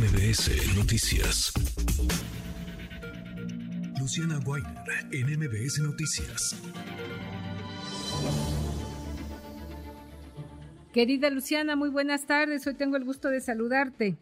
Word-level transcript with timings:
MBS 0.00 0.78
Noticias. 0.78 1.52
Luciana 3.98 4.38
Weiner 4.46 4.72
en 5.12 5.38
MBS 5.38 5.80
Noticias. 5.80 6.62
Querida 10.94 11.28
Luciana, 11.28 11.76
muy 11.76 11.90
buenas 11.90 12.24
tardes. 12.24 12.66
Hoy 12.66 12.76
tengo 12.76 12.96
el 12.96 13.04
gusto 13.04 13.28
de 13.28 13.42
saludarte. 13.42 14.16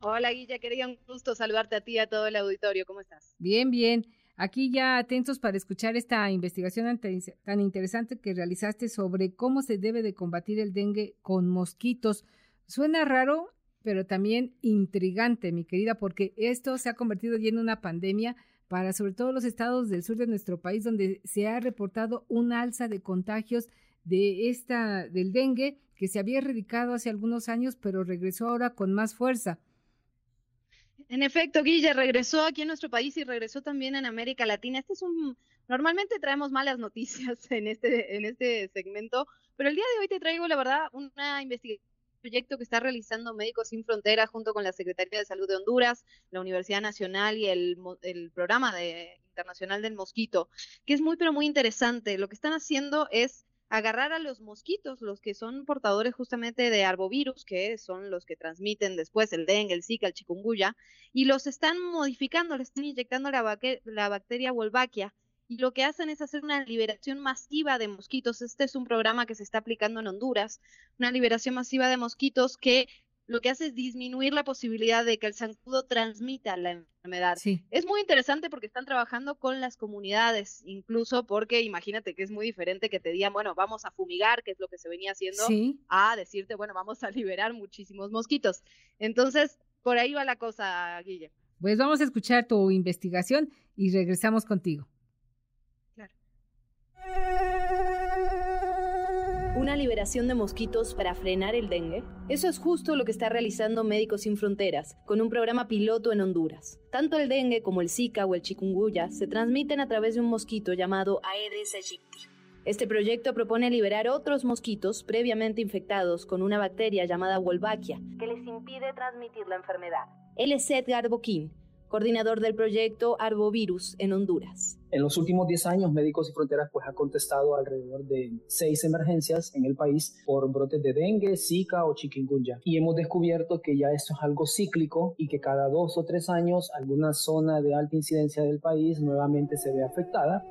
Hola 0.00 0.30
Guilla, 0.30 0.58
quería 0.58 0.86
un 0.86 0.98
gusto 1.06 1.34
saludarte 1.34 1.76
a 1.76 1.80
ti 1.80 1.92
y 1.92 1.98
a 1.98 2.06
todo 2.06 2.26
el 2.26 2.36
auditorio. 2.36 2.84
¿Cómo 2.84 3.00
estás? 3.00 3.34
Bien, 3.38 3.70
bien. 3.70 4.04
Aquí 4.36 4.70
ya 4.70 4.98
atentos 4.98 5.38
para 5.38 5.56
escuchar 5.56 5.96
esta 5.96 6.30
investigación 6.30 7.00
tan 7.44 7.60
interesante 7.60 8.18
que 8.18 8.34
realizaste 8.34 8.90
sobre 8.90 9.34
cómo 9.34 9.62
se 9.62 9.78
debe 9.78 10.02
de 10.02 10.12
combatir 10.12 10.60
el 10.60 10.74
dengue 10.74 11.16
con 11.22 11.48
mosquitos. 11.48 12.26
Suena 12.66 13.06
raro, 13.06 13.54
pero 13.88 14.04
también 14.04 14.52
intrigante, 14.60 15.50
mi 15.50 15.64
querida, 15.64 15.94
porque 15.94 16.34
esto 16.36 16.76
se 16.76 16.90
ha 16.90 16.94
convertido 16.94 17.38
ya 17.38 17.48
en 17.48 17.56
una 17.56 17.80
pandemia 17.80 18.36
para 18.68 18.92
sobre 18.92 19.14
todo 19.14 19.32
los 19.32 19.44
estados 19.44 19.88
del 19.88 20.02
sur 20.02 20.18
de 20.18 20.26
nuestro 20.26 20.60
país 20.60 20.84
donde 20.84 21.22
se 21.24 21.48
ha 21.48 21.58
reportado 21.58 22.26
un 22.28 22.52
alza 22.52 22.86
de 22.86 23.00
contagios 23.00 23.66
de 24.04 24.50
esta 24.50 25.08
del 25.08 25.32
dengue 25.32 25.78
que 25.96 26.06
se 26.06 26.18
había 26.18 26.36
erradicado 26.36 26.92
hace 26.92 27.08
algunos 27.08 27.48
años, 27.48 27.76
pero 27.76 28.04
regresó 28.04 28.50
ahora 28.50 28.74
con 28.74 28.92
más 28.92 29.14
fuerza. 29.14 29.58
En 31.08 31.22
efecto, 31.22 31.62
Guille 31.62 31.94
regresó 31.94 32.44
aquí 32.44 32.60
en 32.60 32.68
nuestro 32.68 32.90
país 32.90 33.16
y 33.16 33.24
regresó 33.24 33.62
también 33.62 33.94
en 33.94 34.04
América 34.04 34.44
Latina. 34.44 34.80
Este 34.80 34.92
es 34.92 35.00
un 35.00 35.38
normalmente 35.66 36.18
traemos 36.18 36.52
malas 36.52 36.78
noticias 36.78 37.38
en 37.50 37.66
este 37.66 38.18
en 38.18 38.26
este 38.26 38.68
segmento, 38.68 39.26
pero 39.56 39.70
el 39.70 39.76
día 39.76 39.84
de 39.94 40.00
hoy 40.02 40.08
te 40.08 40.20
traigo 40.20 40.46
la 40.46 40.56
verdad 40.56 40.88
una 40.92 41.40
investigación 41.40 41.97
proyecto 42.18 42.56
que 42.56 42.64
está 42.64 42.80
realizando 42.80 43.34
Médicos 43.34 43.68
Sin 43.68 43.84
Fronteras 43.84 44.30
junto 44.30 44.52
con 44.54 44.64
la 44.64 44.72
Secretaría 44.72 45.18
de 45.18 45.24
Salud 45.24 45.48
de 45.48 45.56
Honduras, 45.56 46.04
la 46.30 46.40
Universidad 46.40 46.80
Nacional 46.80 47.36
y 47.36 47.46
el, 47.46 47.76
el 48.02 48.30
programa 48.30 48.74
de, 48.74 49.20
internacional 49.38 49.82
del 49.82 49.94
mosquito, 49.94 50.48
que 50.84 50.94
es 50.94 51.00
muy 51.00 51.16
pero 51.16 51.32
muy 51.32 51.46
interesante. 51.46 52.18
Lo 52.18 52.28
que 52.28 52.34
están 52.34 52.52
haciendo 52.52 53.08
es 53.10 53.46
agarrar 53.68 54.12
a 54.12 54.18
los 54.18 54.40
mosquitos, 54.40 55.00
los 55.00 55.20
que 55.20 55.34
son 55.34 55.64
portadores 55.64 56.14
justamente 56.14 56.70
de 56.70 56.84
arbovirus, 56.84 57.44
que 57.44 57.78
son 57.78 58.10
los 58.10 58.24
que 58.24 58.36
transmiten 58.36 58.96
después 58.96 59.32
el 59.32 59.46
dengue, 59.46 59.74
el 59.74 59.84
zika, 59.84 60.06
el 60.06 60.14
chikungunya, 60.14 60.76
y 61.12 61.26
los 61.26 61.46
están 61.46 61.78
modificando, 61.80 62.56
le 62.56 62.62
están 62.62 62.84
inyectando 62.84 63.30
la, 63.30 63.58
la 63.84 64.08
bacteria 64.08 64.52
Wolbachia, 64.52 65.14
y 65.48 65.56
lo 65.56 65.72
que 65.72 65.82
hacen 65.82 66.10
es 66.10 66.20
hacer 66.20 66.44
una 66.44 66.62
liberación 66.64 67.18
masiva 67.18 67.78
de 67.78 67.88
mosquitos. 67.88 68.42
Este 68.42 68.64
es 68.64 68.76
un 68.76 68.84
programa 68.84 69.24
que 69.24 69.34
se 69.34 69.42
está 69.42 69.58
aplicando 69.58 70.00
en 70.00 70.06
Honduras, 70.06 70.60
una 70.98 71.10
liberación 71.10 71.54
masiva 71.54 71.88
de 71.88 71.96
mosquitos 71.96 72.58
que 72.58 72.86
lo 73.26 73.40
que 73.40 73.50
hace 73.50 73.66
es 73.66 73.74
disminuir 73.74 74.32
la 74.32 74.44
posibilidad 74.44 75.04
de 75.04 75.18
que 75.18 75.26
el 75.26 75.34
zancudo 75.34 75.84
transmita 75.84 76.56
la 76.56 76.70
enfermedad. 76.72 77.36
Sí. 77.38 77.62
Es 77.70 77.86
muy 77.86 78.00
interesante 78.00 78.48
porque 78.48 78.66
están 78.66 78.86
trabajando 78.86 79.38
con 79.38 79.60
las 79.60 79.76
comunidades, 79.76 80.62
incluso 80.64 81.26
porque 81.26 81.60
imagínate 81.62 82.14
que 82.14 82.22
es 82.22 82.30
muy 82.30 82.46
diferente 82.46 82.88
que 82.88 83.00
te 83.00 83.10
digan, 83.10 83.32
bueno, 83.32 83.54
vamos 83.54 83.84
a 83.84 83.90
fumigar, 83.90 84.42
que 84.42 84.52
es 84.52 84.60
lo 84.60 84.68
que 84.68 84.78
se 84.78 84.88
venía 84.88 85.12
haciendo, 85.12 85.42
a 85.88 86.16
decirte, 86.16 86.54
bueno, 86.54 86.72
vamos 86.72 87.02
a 87.02 87.10
liberar 87.10 87.52
muchísimos 87.52 88.10
mosquitos. 88.10 88.62
Entonces, 88.98 89.58
por 89.82 89.98
ahí 89.98 90.14
va 90.14 90.24
la 90.24 90.36
cosa, 90.36 91.00
Guille. 91.02 91.30
Pues 91.60 91.76
vamos 91.76 92.00
a 92.00 92.04
escuchar 92.04 92.46
tu 92.46 92.70
investigación 92.70 93.50
y 93.76 93.92
regresamos 93.92 94.46
contigo. 94.46 94.88
¿Una 99.58 99.74
liberación 99.74 100.28
de 100.28 100.36
mosquitos 100.36 100.94
para 100.94 101.16
frenar 101.16 101.56
el 101.56 101.68
dengue? 101.68 102.04
Eso 102.28 102.46
es 102.48 102.60
justo 102.60 102.94
lo 102.94 103.04
que 103.04 103.10
está 103.10 103.28
realizando 103.28 103.82
Médicos 103.82 104.20
Sin 104.20 104.36
Fronteras, 104.36 104.96
con 105.04 105.20
un 105.20 105.28
programa 105.28 105.66
piloto 105.66 106.12
en 106.12 106.20
Honduras. 106.20 106.78
Tanto 106.92 107.18
el 107.18 107.28
dengue 107.28 107.60
como 107.60 107.80
el 107.80 107.88
Zika 107.88 108.24
o 108.24 108.36
el 108.36 108.42
chikungunya 108.42 109.10
se 109.10 109.26
transmiten 109.26 109.80
a 109.80 109.88
través 109.88 110.14
de 110.14 110.20
un 110.20 110.28
mosquito 110.28 110.74
llamado 110.74 111.20
Aedes 111.24 111.74
aegypti. 111.74 112.28
Este 112.66 112.86
proyecto 112.86 113.34
propone 113.34 113.68
liberar 113.68 114.06
otros 114.06 114.44
mosquitos 114.44 115.02
previamente 115.02 115.60
infectados 115.60 116.24
con 116.24 116.42
una 116.42 116.58
bacteria 116.58 117.04
llamada 117.06 117.38
Wolbachia, 117.38 118.00
que 118.20 118.28
les 118.28 118.46
impide 118.46 118.92
transmitir 118.94 119.44
la 119.48 119.56
enfermedad. 119.56 120.04
Él 120.36 120.52
es 120.52 120.70
Edgar 120.70 121.08
Boquín, 121.08 121.52
coordinador 121.88 122.38
del 122.38 122.54
proyecto 122.54 123.20
Arbovirus 123.20 123.96
en 123.98 124.12
Honduras. 124.12 124.77
En 124.90 125.02
los 125.02 125.18
últimos 125.18 125.46
10 125.46 125.66
años, 125.66 125.92
Médicos 125.92 126.26
Sin 126.26 126.34
Fronteras 126.34 126.70
pues, 126.72 126.86
ha 126.88 126.94
contestado 126.94 127.56
alrededor 127.56 128.04
de 128.06 128.32
seis 128.46 128.84
emergencias 128.84 129.54
en 129.54 129.66
el 129.66 129.76
país 129.76 130.16
por 130.24 130.50
brotes 130.50 130.82
de 130.82 130.94
dengue, 130.94 131.36
zika 131.36 131.84
o 131.84 131.94
chikungunya. 131.94 132.58
Y 132.64 132.78
hemos 132.78 132.96
descubierto 132.96 133.60
que 133.60 133.76
ya 133.76 133.88
esto 133.92 134.14
es 134.14 134.22
algo 134.22 134.46
cíclico 134.46 135.14
y 135.18 135.28
que 135.28 135.40
cada 135.40 135.68
dos 135.68 135.98
o 135.98 136.04
tres 136.04 136.30
años 136.30 136.70
alguna 136.74 137.12
zona 137.12 137.60
de 137.60 137.74
alta 137.74 137.96
incidencia 137.96 138.42
del 138.42 138.60
país 138.60 139.00
nuevamente 139.00 139.58
se 139.58 139.72
ve 139.72 139.84
afectada 139.84 140.42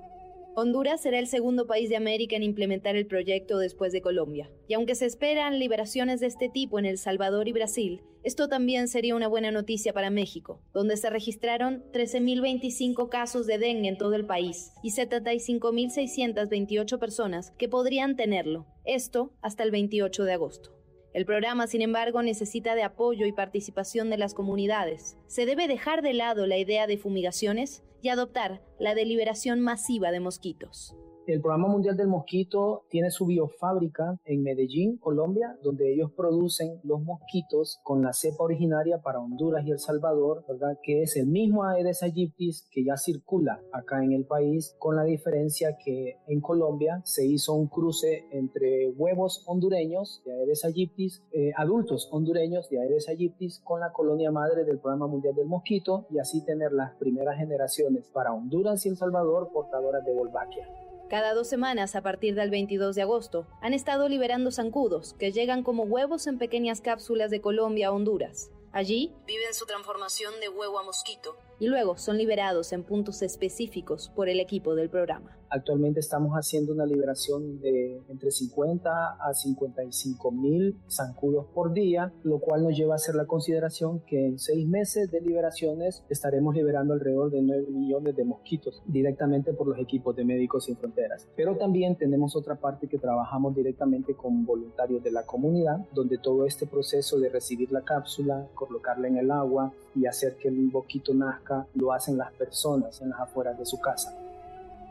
Honduras 0.59 1.01
será 1.01 1.19
el 1.19 1.27
segundo 1.27 1.67
país 1.67 1.87
de 1.87 1.97
América 1.97 2.35
en 2.35 2.41
implementar 2.41 2.95
el 2.95 3.05
proyecto 3.05 3.59
después 3.59 3.91
de 3.91 4.01
Colombia. 4.01 4.49
Y 4.67 4.73
aunque 4.73 4.95
se 4.95 5.05
esperan 5.05 5.59
liberaciones 5.59 6.19
de 6.19 6.25
este 6.25 6.49
tipo 6.49 6.79
en 6.79 6.87
El 6.87 6.97
Salvador 6.97 7.47
y 7.47 7.51
Brasil, 7.51 8.01
esto 8.23 8.47
también 8.47 8.87
sería 8.87 9.15
una 9.15 9.27
buena 9.27 9.51
noticia 9.51 9.93
para 9.93 10.09
México, 10.09 10.59
donde 10.73 10.97
se 10.97 11.11
registraron 11.11 11.83
13.025 11.93 13.07
casos 13.07 13.45
de 13.45 13.59
dengue 13.59 13.89
en 13.89 13.99
todo 13.99 14.15
el 14.15 14.25
país 14.25 14.71
y 14.81 14.93
75.628 14.93 16.97
personas 16.97 17.51
que 17.59 17.69
podrían 17.69 18.15
tenerlo. 18.15 18.65
Esto 18.83 19.33
hasta 19.43 19.61
el 19.61 19.69
28 19.69 20.23
de 20.23 20.33
agosto. 20.33 20.76
El 21.17 21.25
programa, 21.25 21.65
sin 21.65 21.81
embargo, 21.81 22.21
necesita 22.21 22.75
de 22.75 22.83
apoyo 22.83 23.25
y 23.25 23.31
participación 23.31 24.11
de 24.11 24.19
las 24.19 24.35
comunidades. 24.35 25.17
Se 25.25 25.47
debe 25.47 25.67
dejar 25.67 26.03
de 26.03 26.13
lado 26.13 26.45
la 26.45 26.59
idea 26.59 26.85
de 26.85 26.99
fumigaciones 26.99 27.81
y 28.03 28.09
adoptar 28.09 28.61
la 28.77 28.93
deliberación 28.93 29.59
masiva 29.59 30.11
de 30.11 30.19
mosquitos. 30.19 30.95
El 31.27 31.41
Programa 31.41 31.67
Mundial 31.67 31.97
del 31.97 32.07
Mosquito 32.07 32.85
tiene 32.89 33.11
su 33.11 33.25
biofábrica 33.25 34.17
en 34.23 34.43
Medellín, 34.43 34.95
Colombia, 34.97 35.57
donde 35.61 35.93
ellos 35.93 36.09
producen 36.13 36.79
los 36.85 37.01
mosquitos 37.01 37.81
con 37.83 38.01
la 38.01 38.13
cepa 38.13 38.45
originaria 38.45 39.01
para 39.01 39.19
Honduras 39.19 39.65
y 39.65 39.71
El 39.71 39.79
Salvador, 39.79 40.45
¿verdad? 40.47 40.77
Que 40.81 41.03
es 41.03 41.17
el 41.17 41.27
mismo 41.27 41.65
Aedes 41.65 42.01
aegyptis 42.01 42.65
que 42.71 42.85
ya 42.85 42.95
circula 42.95 43.61
acá 43.73 44.01
en 44.05 44.13
el 44.13 44.23
país, 44.23 44.73
con 44.79 44.95
la 44.95 45.03
diferencia 45.03 45.75
que 45.83 46.15
en 46.27 46.39
Colombia 46.39 47.01
se 47.03 47.25
hizo 47.25 47.55
un 47.55 47.67
cruce 47.67 48.23
entre 48.31 48.87
huevos 48.91 49.43
hondureños 49.47 50.21
de 50.23 50.31
Aedes 50.31 50.63
aegyptis, 50.63 51.23
eh, 51.33 51.51
adultos 51.57 52.07
hondureños 52.09 52.69
de 52.69 52.79
Aedes 52.79 53.09
aegyptis, 53.09 53.59
con 53.65 53.81
la 53.81 53.91
colonia 53.91 54.31
madre 54.31 54.63
del 54.63 54.79
Programa 54.79 55.07
Mundial 55.07 55.35
del 55.35 55.47
Mosquito 55.47 56.07
y 56.09 56.19
así 56.19 56.45
tener 56.45 56.71
las 56.71 56.95
primeras 56.95 57.37
generaciones 57.37 58.09
para 58.13 58.31
Honduras 58.31 58.85
y 58.85 58.89
El 58.89 58.95
Salvador 58.95 59.49
portadoras 59.51 60.05
de 60.05 60.13
Wolbachia. 60.13 60.86
Cada 61.09 61.33
dos 61.33 61.47
semanas, 61.47 61.95
a 61.95 62.01
partir 62.01 62.35
del 62.35 62.49
22 62.49 62.93
de 62.93 63.01
agosto, 63.01 63.47
han 63.61 63.73
estado 63.73 64.09
liberando 64.09 64.51
zancudos, 64.51 65.13
que 65.13 65.31
llegan 65.31 65.63
como 65.63 65.83
huevos 65.83 66.27
en 66.27 66.37
pequeñas 66.37 66.81
cápsulas 66.81 67.31
de 67.31 67.39
Colombia 67.39 67.87
a 67.87 67.91
Honduras. 67.91 68.51
Allí 68.73 69.13
viven 69.25 69.53
su 69.53 69.65
transformación 69.65 70.33
de 70.41 70.49
huevo 70.49 70.79
a 70.79 70.83
mosquito 70.83 71.37
y 71.59 71.67
luego 71.67 71.97
son 71.97 72.17
liberados 72.17 72.71
en 72.73 72.83
puntos 72.83 73.21
específicos 73.21 74.11
por 74.15 74.29
el 74.29 74.39
equipo 74.39 74.75
del 74.75 74.89
programa. 74.89 75.37
Actualmente 75.49 76.01
estamos 76.01 76.33
haciendo 76.33 76.73
una 76.73 76.85
liberación 76.85 77.61
de 77.61 78.01
entre 78.09 78.31
50 78.31 79.17
a 79.19 79.33
55 79.33 80.31
mil 80.31 80.77
zancudos 80.89 81.45
por 81.53 81.71
día, 81.71 82.11
lo 82.23 82.39
cual 82.39 82.63
nos 82.63 82.75
lleva 82.77 82.95
a 82.95 82.97
hacer 82.97 83.15
la 83.15 83.25
consideración 83.25 84.01
que 84.01 84.25
en 84.25 84.39
seis 84.39 84.67
meses 84.67 85.09
de 85.09 85.21
liberaciones 85.21 86.03
estaremos 86.09 86.53
liberando 86.53 86.93
alrededor 86.93 87.31
de 87.31 87.41
9 87.41 87.67
millones 87.69 88.15
de 88.17 88.25
mosquitos 88.25 88.83
directamente 88.87 89.53
por 89.53 89.67
los 89.67 89.79
equipos 89.79 90.15
de 90.17 90.25
Médicos 90.25 90.65
Sin 90.65 90.75
Fronteras. 90.75 91.27
Pero 91.37 91.55
también 91.55 91.95
tenemos 91.95 92.35
otra 92.35 92.55
parte 92.55 92.87
que 92.87 92.99
trabajamos 92.99 93.55
directamente 93.55 94.15
con 94.15 94.45
voluntarios 94.45 95.01
de 95.01 95.11
la 95.11 95.25
comunidad, 95.25 95.77
donde 95.93 96.17
todo 96.17 96.45
este 96.45 96.67
proceso 96.67 97.19
de 97.19 97.29
recibir 97.29 97.71
la 97.71 97.83
cápsula, 97.83 98.47
colocarla 98.53 99.07
en 99.07 99.17
el 99.17 99.31
agua 99.31 99.71
y 99.95 100.05
hacer 100.05 100.35
que 100.35 100.49
el 100.49 100.55
mosquito 100.55 101.13
nazca 101.13 101.46
lo 101.73 101.93
hacen 101.93 102.17
las 102.17 102.31
personas 102.33 103.01
en 103.01 103.09
las 103.09 103.19
afueras 103.19 103.57
de 103.57 103.65
su 103.65 103.79
casa. 103.79 104.17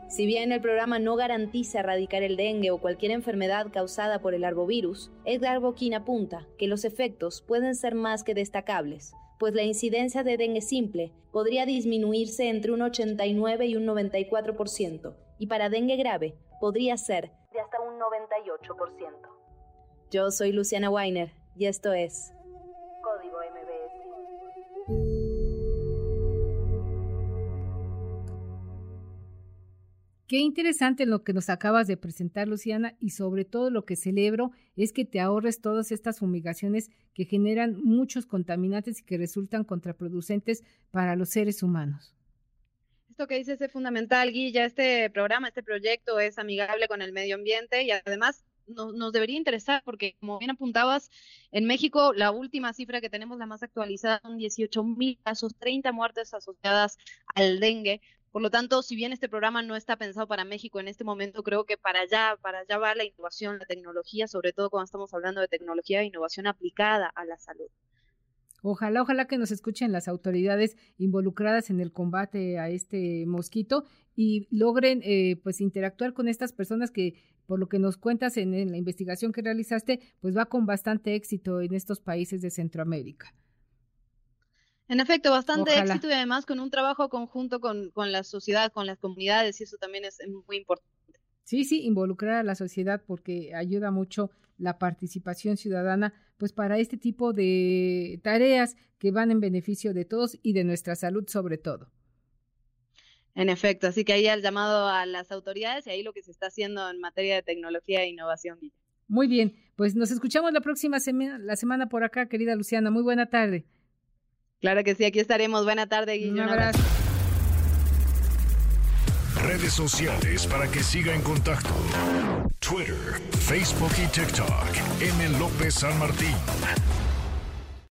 Si 0.07 0.25
bien 0.25 0.53
el 0.53 0.61
programa 0.61 0.99
no 0.99 1.17
garantiza 1.17 1.79
erradicar 1.79 2.23
el 2.23 2.37
dengue 2.37 2.71
o 2.71 2.77
cualquier 2.77 3.11
enfermedad 3.11 3.67
causada 3.73 4.19
por 4.19 4.33
el 4.33 4.45
arbovirus, 4.45 5.11
Edgar 5.25 5.59
Boquín 5.59 5.93
apunta 5.93 6.47
que 6.57 6.67
los 6.67 6.85
efectos 6.85 7.41
pueden 7.41 7.75
ser 7.75 7.93
más 7.93 8.23
que 8.23 8.33
destacables, 8.33 9.11
pues 9.37 9.53
la 9.53 9.63
incidencia 9.63 10.23
de 10.23 10.37
dengue 10.37 10.61
simple 10.61 11.11
podría 11.31 11.65
disminuirse 11.65 12.47
entre 12.49 12.71
un 12.71 12.81
89 12.81 13.65
y 13.65 13.75
un 13.75 13.85
94%, 13.85 15.13
y 15.39 15.47
para 15.47 15.69
dengue 15.69 15.97
grave 15.97 16.35
podría 16.61 16.95
ser 16.97 17.31
de 17.51 17.59
hasta 17.59 17.81
un 17.81 17.99
98%. 17.99 19.37
Yo 20.09 20.31
soy 20.31 20.53
Luciana 20.53 20.89
Weiner 20.89 21.33
y 21.57 21.65
esto 21.65 21.91
es 21.91 22.31
Qué 30.27 30.39
interesante 30.39 31.05
lo 31.05 31.23
que 31.23 31.31
nos 31.31 31.49
acabas 31.49 31.87
de 31.87 31.95
presentar, 31.95 32.49
Luciana, 32.49 32.97
y 32.99 33.11
sobre 33.11 33.45
todo 33.45 33.69
lo 33.69 33.85
que 33.85 33.95
celebro 33.95 34.51
es 34.75 34.91
que 34.91 35.05
te 35.05 35.21
ahorres 35.21 35.61
todas 35.61 35.93
estas 35.93 36.19
fumigaciones 36.19 36.89
que 37.13 37.23
generan 37.23 37.81
muchos 37.81 38.25
contaminantes 38.25 38.99
y 38.99 39.03
que 39.03 39.17
resultan 39.17 39.63
contraproducentes 39.63 40.65
para 40.91 41.15
los 41.15 41.29
seres 41.29 41.63
humanos. 41.63 42.13
Esto 43.09 43.25
que 43.25 43.37
dices 43.37 43.61
es 43.61 43.71
fundamental, 43.71 44.33
Guilla. 44.33 44.65
Este 44.65 45.09
programa, 45.09 45.47
este 45.47 45.63
proyecto 45.63 46.19
es 46.19 46.37
amigable 46.37 46.89
con 46.89 47.01
el 47.01 47.13
medio 47.13 47.35
ambiente 47.35 47.83
y 47.83 47.91
además 47.91 48.43
nos, 48.67 49.13
debería 49.13 49.37
interesar 49.37 49.81
porque, 49.85 50.15
como 50.19 50.39
bien 50.39 50.51
apuntabas, 50.51 51.09
en 51.51 51.65
México 51.65 52.13
la 52.13 52.31
última 52.31 52.73
cifra 52.73 53.01
que 53.01 53.09
tenemos, 53.09 53.37
la 53.37 53.45
más 53.45 53.63
actualizada, 53.63 54.19
son 54.21 54.37
18 54.37 54.83
mil 54.83 55.17
casos, 55.23 55.55
30 55.57 55.91
muertes 55.93 56.33
asociadas 56.33 56.97
al 57.33 57.59
dengue. 57.59 58.01
Por 58.31 58.41
lo 58.41 58.49
tanto, 58.49 58.83
si 58.83 58.95
bien 58.95 59.13
este 59.13 59.29
programa 59.29 59.61
no 59.63 59.75
está 59.75 59.95
pensado 59.95 60.27
para 60.27 60.45
México 60.45 60.79
en 60.79 60.87
este 60.87 61.03
momento, 61.03 61.43
creo 61.43 61.65
que 61.65 61.77
para 61.77 62.01
allá, 62.01 62.37
para 62.41 62.59
allá 62.59 62.77
va 62.77 62.93
la 62.93 63.05
innovación, 63.05 63.59
la 63.59 63.65
tecnología, 63.65 64.27
sobre 64.27 64.53
todo 64.53 64.69
cuando 64.69 64.85
estamos 64.85 65.13
hablando 65.13 65.41
de 65.41 65.47
tecnología 65.47 66.01
e 66.01 66.05
innovación 66.05 66.47
aplicada 66.47 67.07
a 67.07 67.25
la 67.25 67.37
salud. 67.37 67.69
Ojalá, 68.61 69.01
ojalá 69.01 69.25
que 69.27 69.37
nos 69.37 69.51
escuchen 69.51 69.91
las 69.91 70.07
autoridades 70.07 70.75
involucradas 70.97 71.69
en 71.69 71.79
el 71.79 71.91
combate 71.91 72.59
a 72.59 72.69
este 72.69 73.25
mosquito 73.25 73.85
y 74.15 74.47
logren 74.51 75.01
eh, 75.03 75.39
pues 75.43 75.61
interactuar 75.61 76.13
con 76.13 76.27
estas 76.27 76.53
personas 76.53 76.91
que 76.91 77.23
por 77.45 77.59
lo 77.59 77.69
que 77.69 77.79
nos 77.79 77.97
cuentas 77.97 78.35
en, 78.35 78.53
en 78.53 78.71
la 78.71 78.77
investigación 78.77 79.31
que 79.31 79.41
realizaste, 79.41 80.01
pues 80.19 80.35
va 80.35 80.47
con 80.47 80.65
bastante 80.65 81.15
éxito 81.15 81.61
en 81.61 81.73
estos 81.73 82.01
países 82.01 82.41
de 82.41 82.49
Centroamérica. 82.49 83.33
En 84.89 84.99
efecto, 84.99 85.31
bastante 85.31 85.77
éxito 85.77 86.07
y 86.07 86.13
además 86.13 86.45
con 86.45 86.59
un 86.59 86.69
trabajo 86.71 87.09
conjunto 87.09 87.59
con, 87.59 87.91
con, 87.91 88.11
la 88.11 88.23
sociedad, 88.23 88.71
con 88.71 88.85
las 88.85 88.97
comunidades, 88.97 89.59
y 89.59 89.65
eso 89.65 89.77
también 89.77 90.05
es 90.05 90.19
muy 90.47 90.57
importante. 90.57 90.97
Sí, 91.43 91.65
sí, 91.65 91.83
involucrar 91.83 92.35
a 92.35 92.43
la 92.43 92.55
sociedad 92.55 93.01
porque 93.05 93.53
ayuda 93.53 93.91
mucho 93.91 94.31
la 94.57 94.77
participación 94.77 95.57
ciudadana, 95.57 96.13
pues 96.37 96.53
para 96.53 96.77
este 96.79 96.97
tipo 96.97 97.33
de 97.33 98.19
tareas 98.23 98.75
que 98.97 99.11
van 99.11 99.31
en 99.31 99.39
beneficio 99.39 99.93
de 99.93 100.05
todos 100.05 100.37
y 100.41 100.53
de 100.53 100.63
nuestra 100.63 100.95
salud 100.95 101.27
sobre 101.27 101.57
todo. 101.57 101.91
En 103.35 103.49
efecto, 103.49 103.87
así 103.87 104.03
que 104.03 104.13
ahí 104.13 104.27
el 104.27 104.41
llamado 104.41 104.87
a 104.87 105.05
las 105.05 105.31
autoridades 105.31 105.85
y 105.85 105.91
ahí 105.91 106.01
lo 106.01 106.11
que 106.11 106.23
se 106.23 106.31
está 106.31 106.47
haciendo 106.47 106.89
en 106.89 106.99
materia 106.99 107.35
de 107.35 107.43
tecnología 107.43 108.01
e 108.01 108.09
innovación. 108.09 108.59
Muy 109.07 109.27
bien, 109.27 109.55
pues 109.75 109.95
nos 109.95 110.11
escuchamos 110.11 110.51
la 110.51 110.61
próxima 110.61 110.99
semana, 110.99 111.37
la 111.37 111.55
semana 111.55 111.87
por 111.87 112.03
acá, 112.03 112.27
querida 112.27 112.55
Luciana. 112.55 112.89
Muy 112.89 113.03
buena 113.03 113.27
tarde. 113.27 113.65
Claro 114.59 114.83
que 114.83 114.95
sí, 114.95 115.05
aquí 115.05 115.19
estaremos. 115.19 115.65
Buena 115.65 115.87
tarde, 115.87 116.13
Guillermo. 116.13 116.43
Un 116.43 116.49
abrazo. 116.49 116.79
Redes 119.43 119.73
sociales 119.73 120.47
para 120.47 120.67
que 120.67 120.81
siga 120.81 121.13
en 121.13 121.21
contacto: 121.21 121.69
Twitter, 122.59 123.21
Facebook 123.39 123.91
y 124.03 124.07
TikTok. 124.07 124.49
M. 124.99 125.29
López 125.37 125.75
San 125.75 125.97
Martín. 125.99 126.35